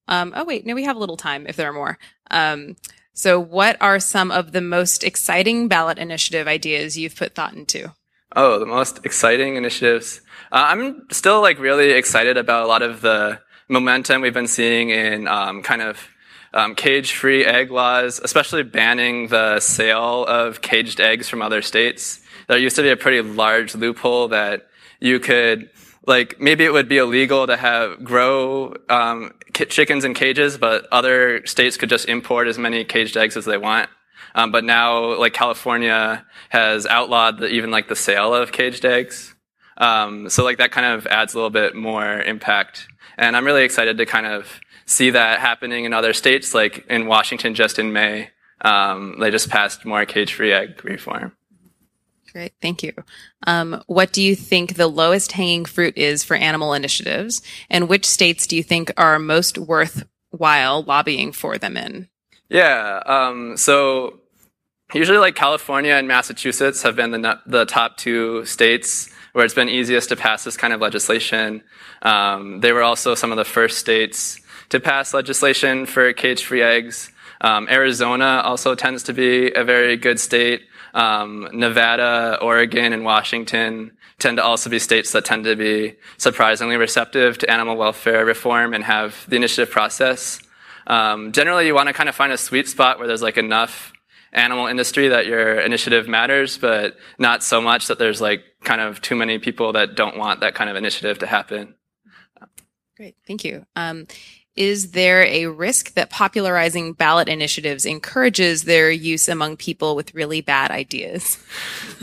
um, 0.09 0.33
oh, 0.35 0.45
wait, 0.45 0.65
no, 0.65 0.75
we 0.75 0.85
have 0.85 0.97
a 0.97 0.99
little 0.99 1.17
time 1.17 1.47
if 1.47 1.57
there 1.57 1.69
are 1.69 1.75
more. 1.75 1.99
Um, 2.31 2.77
so, 3.13 3.39
what 3.39 3.77
are 3.81 4.01
some 4.01 4.31
of 4.31 4.53
the 4.53 4.61
most 4.61 5.05
exciting 5.05 5.69
ballot 5.69 5.99
initiative 5.99 6.49
ideas 6.49 6.99
you've 6.99 7.17
put 7.17 7.35
thought 7.35 7.55
into? 7.55 7.93
Oh, 8.35 8.59
the 8.59 8.67
most 8.67 9.05
exciting 9.05 9.55
initiatives. 9.57 10.21
Uh, 10.51 10.67
I'm 10.69 11.07
still 11.11 11.41
like 11.41 11.59
really 11.59 11.91
excited 11.93 12.37
about 12.37 12.65
a 12.65 12.67
lot 12.67 12.83
of 12.83 13.01
the 13.01 13.41
momentum 13.69 14.21
we've 14.21 14.35
been 14.35 14.49
seeing 14.49 14.91
in 14.91 15.29
um, 15.29 15.63
kind 15.63 15.81
of 15.81 16.09
um, 16.55 16.75
cage-free 16.75 17.45
egg 17.45 17.71
laws, 17.71 18.21
especially 18.23 18.63
banning 18.63 19.29
the 19.29 19.61
sale 19.61 20.25
of 20.25 20.63
caged 20.63 21.01
eggs 21.01 21.29
from 21.29 21.43
other 21.43 21.61
states. 21.61 22.21
There 22.49 22.57
used 22.57 22.77
to 22.77 22.83
be 22.83 22.91
a 22.91 22.97
pretty 22.97 23.21
large 23.21 23.75
loophole 23.75 24.29
that 24.29 24.69
you 25.01 25.19
could, 25.19 25.69
like, 26.07 26.41
maybe 26.41 26.65
it 26.65 26.73
would 26.73 26.89
be 26.89 26.99
illegal 26.99 27.47
to 27.47 27.57
have 27.57 28.03
grow 28.05 28.75
um, 28.89 29.33
chickens 29.53 30.05
in 30.05 30.15
cages, 30.15 30.57
but 30.57 30.87
other 30.93 31.45
states 31.45 31.77
could 31.77 31.91
just 31.91 32.09
import 32.09 32.49
as 32.49 32.57
many 32.57 32.85
caged 32.85 33.17
eggs 33.17 33.37
as 33.37 33.45
they 33.45 33.59
want. 33.59 33.91
Um, 34.35 34.51
but 34.51 34.65
now, 34.65 35.19
like 35.19 35.33
California 35.33 36.25
has 36.49 36.87
outlawed 36.87 37.39
the, 37.39 37.49
even 37.49 37.71
like 37.71 37.89
the 37.89 37.97
sale 37.97 38.35
of 38.35 38.53
caged 38.53 38.85
eggs. 38.85 39.35
Um, 39.77 40.29
so 40.29 40.45
like 40.45 40.59
that 40.59 40.73
kind 40.73 40.87
of 40.87 41.07
adds 41.07 41.35
a 41.35 41.37
little 41.37 41.51
bit 41.51 41.75
more 41.75 42.21
impact. 42.23 42.89
And 43.17 43.37
I'm 43.37 43.45
really 43.45 43.65
excited 43.65 43.99
to 43.99 44.07
kind 44.07 44.27
of 44.27 44.61
see 44.87 45.11
that 45.11 45.41
happening 45.41 45.85
in 45.85 45.93
other 45.93 46.13
states, 46.13 46.55
like 46.55 46.87
in 46.89 47.07
Washington 47.07 47.55
just 47.55 47.79
in 47.79 47.93
May. 47.93 48.31
Um, 48.61 49.17
they 49.21 49.31
just 49.31 49.51
passed 49.51 49.85
more 49.85 50.05
cage-free 50.07 50.53
egg 50.53 50.85
reform. 50.85 51.33
Great, 52.33 52.53
thank 52.61 52.83
you. 52.83 52.93
Um, 53.47 53.83
what 53.87 54.13
do 54.13 54.21
you 54.21 54.35
think 54.35 54.75
the 54.75 54.89
lowest 54.89 55.33
hanging 55.33 55.65
fruit 55.65 55.97
is 55.97 56.25
for 56.25 56.35
animal 56.35 56.75
initiatives, 56.75 57.43
and 57.71 57.89
which 57.89 58.05
states 58.05 58.47
do 58.47 58.57
you 58.57 58.63
think 58.63 58.93
are 58.97 59.19
most 59.19 59.57
worthwhile 59.57 60.83
lobbying 60.83 61.31
for 61.31 61.59
them 61.59 61.77
in? 61.77 62.09
Yeah, 62.49 63.03
um, 63.07 63.57
so 63.57 64.19
usually 64.93 65.19
like 65.19 65.37
California 65.37 65.93
and 65.93 66.09
Massachusetts 66.09 66.83
have 66.83 66.97
been 66.97 67.13
the, 67.13 67.41
the 67.47 67.67
top 67.67 67.97
two 67.97 68.45
states 68.45 69.11
where 69.33 69.45
it's 69.45 69.55
been 69.55 69.69
easiest 69.69 70.09
to 70.09 70.17
pass 70.17 70.45
this 70.45 70.57
kind 70.57 70.73
of 70.73 70.81
legislation. 70.81 71.63
Um, 72.03 72.61
they 72.61 72.73
were 72.73 72.83
also 72.83 73.15
some 73.15 73.31
of 73.31 73.37
the 73.37 73.45
first 73.45 73.79
states 73.79 74.41
to 74.71 74.81
pass 74.81 75.15
legislation 75.15 75.87
for 75.87 76.13
cage-free 76.13 76.63
eggs. 76.63 77.11
Um, 77.41 77.69
Arizona 77.69 78.43
also 78.45 78.75
tends 78.75 79.03
to 79.05 79.13
be 79.13 79.53
a 79.53 79.65
very 79.65 79.97
good 79.97 80.19
state. 80.19 80.63
Um, 80.95 81.49
Nevada, 81.53 82.39
Oregon, 82.41 82.93
and 82.93 83.05
Washington 83.05 83.93
tend 84.19 84.37
to 84.39 84.45
also 84.45 84.71
be 84.71 84.79
states 84.79 85.13
that 85.13 85.25
tend 85.25 85.45
to 85.45 85.57
be 85.57 85.97
surprisingly 86.17 86.77
receptive 86.77 87.37
to 87.39 87.51
animal 87.51 87.77
welfare 87.77 88.25
reform 88.25 88.73
and 88.73 88.85
have 88.85 89.27
the 89.29 89.37
initiative 89.37 89.71
process. 89.71 90.41
Um, 90.87 91.33
generally, 91.33 91.67
you 91.67 91.75
want 91.75 91.89
to 91.89 91.93
kind 91.93 92.09
of 92.09 92.15
find 92.15 92.33
a 92.33 92.39
sweet 92.39 92.69
spot 92.69 92.99
where 92.99 93.09
there's 93.09 93.23
like 93.23 93.39
enough 93.39 93.93
animal 94.33 94.67
industry 94.67 95.09
that 95.09 95.27
your 95.27 95.61
initiative 95.61 96.09
matters, 96.09 96.59
but 96.59 96.97
not 97.19 97.43
so 97.43 97.61
much 97.61 97.89
that 97.89 97.99
there's 97.99 98.21
like 98.21 98.43
kind 98.63 98.81
of 98.81 99.01
too 99.01 99.17
many 99.17 99.39
people 99.39 99.73
that 99.73 99.95
don't 99.95 100.17
want 100.17 100.41
that 100.41 100.55
kind 100.55 100.71
of 100.71 100.77
initiative 100.77 101.19
to 101.19 101.27
happen. 101.27 101.75
Great, 102.97 103.17
thank 103.27 103.45
you. 103.45 103.67
Um, 103.75 104.07
is 104.57 104.93
there 104.93 105.25
a 105.25 105.47
risk 105.47 105.95
that 105.95 106.11
popularizing 106.11 106.93
ballot 106.93 107.29
initiatives 107.29 107.85
encourages 107.85 108.65
their 108.65 108.91
use 108.91 109.29
among 109.29 109.57
people 109.57 109.97
with 109.97 110.15
really 110.15 110.41
bad 110.41 110.71
ideas? 110.71 111.39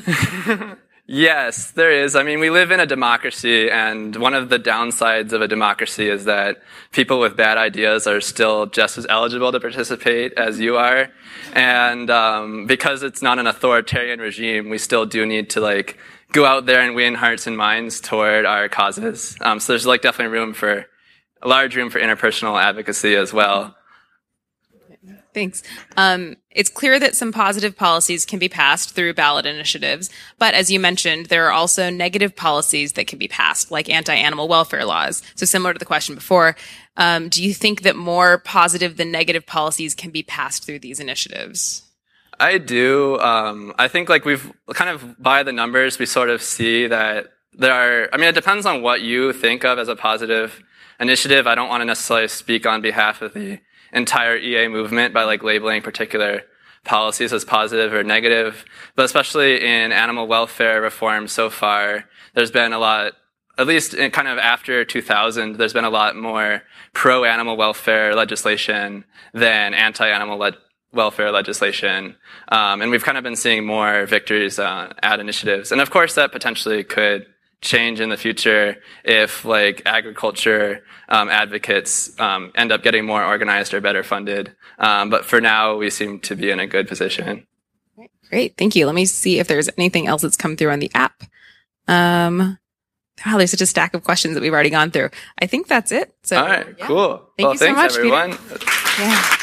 Yes, 1.13 1.71
there 1.71 1.91
is. 1.91 2.15
I 2.15 2.23
mean, 2.23 2.39
we 2.39 2.49
live 2.49 2.71
in 2.71 2.79
a 2.79 2.85
democracy, 2.85 3.69
and 3.69 4.15
one 4.15 4.33
of 4.33 4.47
the 4.47 4.57
downsides 4.57 5.33
of 5.33 5.41
a 5.41 5.47
democracy 5.47 6.07
is 6.07 6.23
that 6.23 6.61
people 6.93 7.19
with 7.19 7.35
bad 7.35 7.57
ideas 7.57 8.07
are 8.07 8.21
still 8.21 8.67
just 8.67 8.97
as 8.97 9.05
eligible 9.09 9.51
to 9.51 9.59
participate 9.59 10.31
as 10.37 10.61
you 10.61 10.77
are. 10.77 11.09
And 11.51 12.09
um, 12.09 12.65
because 12.65 13.03
it's 13.03 13.21
not 13.21 13.39
an 13.39 13.47
authoritarian 13.47 14.21
regime, 14.21 14.69
we 14.69 14.77
still 14.77 15.05
do 15.05 15.25
need 15.25 15.49
to 15.49 15.59
like 15.59 15.97
go 16.31 16.45
out 16.45 16.65
there 16.65 16.79
and 16.79 16.95
win 16.95 17.15
hearts 17.15 17.45
and 17.45 17.57
minds 17.57 17.99
toward 17.99 18.45
our 18.45 18.69
causes. 18.69 19.35
Um, 19.41 19.59
so 19.59 19.73
there's 19.73 19.85
like 19.85 20.01
definitely 20.01 20.37
room 20.37 20.53
for 20.53 20.85
a 21.41 21.47
large 21.47 21.75
room 21.75 21.89
for 21.89 21.99
interpersonal 21.99 22.61
advocacy 22.61 23.15
as 23.15 23.33
well. 23.33 23.75
Thanks. 25.33 25.63
Um, 25.95 26.35
it's 26.49 26.69
clear 26.69 26.99
that 26.99 27.15
some 27.15 27.31
positive 27.31 27.77
policies 27.77 28.25
can 28.25 28.37
be 28.37 28.49
passed 28.49 28.93
through 28.93 29.13
ballot 29.13 29.45
initiatives, 29.45 30.09
but 30.37 30.53
as 30.53 30.69
you 30.69 30.77
mentioned, 30.77 31.27
there 31.27 31.47
are 31.47 31.53
also 31.53 31.89
negative 31.89 32.35
policies 32.35 32.93
that 32.93 33.07
can 33.07 33.17
be 33.17 33.29
passed, 33.29 33.71
like 33.71 33.89
anti-animal 33.89 34.49
welfare 34.49 34.83
laws. 34.83 35.23
So 35.35 35.45
similar 35.45 35.71
to 35.71 35.79
the 35.79 35.85
question 35.85 36.15
before, 36.15 36.57
um, 36.97 37.29
do 37.29 37.41
you 37.41 37.53
think 37.53 37.83
that 37.83 37.95
more 37.95 38.39
positive 38.39 38.97
than 38.97 39.09
negative 39.09 39.45
policies 39.45 39.95
can 39.95 40.11
be 40.11 40.21
passed 40.21 40.65
through 40.65 40.79
these 40.79 40.99
initiatives? 40.99 41.83
I 42.37 42.57
do. 42.57 43.17
Um, 43.19 43.73
I 43.79 43.87
think 43.87 44.09
like 44.09 44.25
we've 44.25 44.51
kind 44.73 44.89
of 44.89 45.21
by 45.21 45.43
the 45.43 45.53
numbers, 45.53 45.97
we 45.97 46.05
sort 46.05 46.29
of 46.29 46.41
see 46.41 46.87
that 46.87 47.27
there 47.53 47.71
are, 47.71 48.09
I 48.11 48.17
mean, 48.17 48.27
it 48.27 48.35
depends 48.35 48.65
on 48.65 48.81
what 48.81 49.01
you 49.01 49.31
think 49.31 49.63
of 49.63 49.79
as 49.79 49.87
a 49.87 49.95
positive 49.95 50.61
initiative. 51.01 51.47
I 51.47 51.55
don't 51.55 51.67
want 51.67 51.81
to 51.81 51.85
necessarily 51.85 52.27
speak 52.27 52.65
on 52.65 52.81
behalf 52.81 53.21
of 53.21 53.33
the 53.33 53.59
entire 53.91 54.37
EA 54.37 54.67
movement 54.67 55.13
by 55.13 55.23
like 55.23 55.43
labeling 55.43 55.81
particular 55.81 56.43
policies 56.83 57.33
as 57.33 57.43
positive 57.43 57.93
or 57.93 58.03
negative. 58.03 58.63
But 58.95 59.05
especially 59.05 59.61
in 59.61 59.91
animal 59.91 60.27
welfare 60.27 60.81
reform 60.81 61.27
so 61.27 61.49
far, 61.49 62.05
there's 62.33 62.51
been 62.51 62.71
a 62.71 62.79
lot, 62.79 63.13
at 63.57 63.67
least 63.67 63.93
in 63.93 64.11
kind 64.11 64.27
of 64.27 64.37
after 64.37 64.85
2000, 64.85 65.57
there's 65.57 65.73
been 65.73 65.83
a 65.83 65.89
lot 65.89 66.15
more 66.15 66.63
pro 66.93 67.23
animal 67.25 67.57
welfare 67.57 68.15
legislation 68.15 69.03
than 69.33 69.73
anti 69.73 70.07
animal 70.07 70.37
le- 70.37 70.57
welfare 70.93 71.31
legislation. 71.31 72.15
Um, 72.49 72.81
and 72.81 72.91
we've 72.91 73.03
kind 73.03 73.17
of 73.17 73.23
been 73.23 73.35
seeing 73.35 73.65
more 73.65 74.05
victories 74.05 74.59
uh, 74.59 74.93
at 75.01 75.19
initiatives. 75.19 75.71
And 75.71 75.81
of 75.81 75.89
course, 75.89 76.15
that 76.15 76.31
potentially 76.31 76.83
could 76.83 77.25
change 77.61 77.99
in 77.99 78.09
the 78.09 78.17
future 78.17 78.77
if 79.03 79.45
like 79.45 79.83
agriculture 79.85 80.83
um, 81.09 81.29
advocates 81.29 82.19
um, 82.19 82.51
end 82.55 82.71
up 82.71 82.83
getting 82.83 83.05
more 83.05 83.23
organized 83.23 83.73
or 83.73 83.81
better 83.81 84.03
funded. 84.03 84.55
Um, 84.79 85.09
but 85.09 85.25
for 85.25 85.39
now, 85.39 85.77
we 85.77 85.89
seem 85.89 86.19
to 86.21 86.35
be 86.35 86.49
in 86.49 86.59
a 86.59 86.67
good 86.67 86.87
position. 86.87 87.45
Great, 88.29 88.57
thank 88.57 88.75
you. 88.75 88.85
Let 88.85 88.95
me 88.95 89.05
see 89.05 89.39
if 89.39 89.47
there's 89.47 89.69
anything 89.77 90.07
else 90.07 90.21
that's 90.21 90.37
come 90.37 90.55
through 90.55 90.71
on 90.71 90.79
the 90.79 90.89
app. 90.95 91.23
Um, 91.87 92.57
wow, 93.25 93.37
there's 93.37 93.51
such 93.51 93.61
a 93.61 93.65
stack 93.65 93.93
of 93.93 94.03
questions 94.03 94.33
that 94.33 94.41
we've 94.41 94.53
already 94.53 94.69
gone 94.69 94.89
through. 94.89 95.09
I 95.39 95.47
think 95.47 95.67
that's 95.67 95.91
it. 95.91 96.15
So, 96.23 96.37
all 96.37 96.45
right, 96.45 96.67
yeah. 96.77 96.87
cool. 96.87 97.29
Thank 97.37 97.45
well, 97.45 97.51
you 97.51 97.57
so 97.57 97.65
thanks 97.65 97.77
much, 97.77 97.97
everyone. 97.97 98.37
Peter. 98.37 98.65
Yeah. 98.99 99.37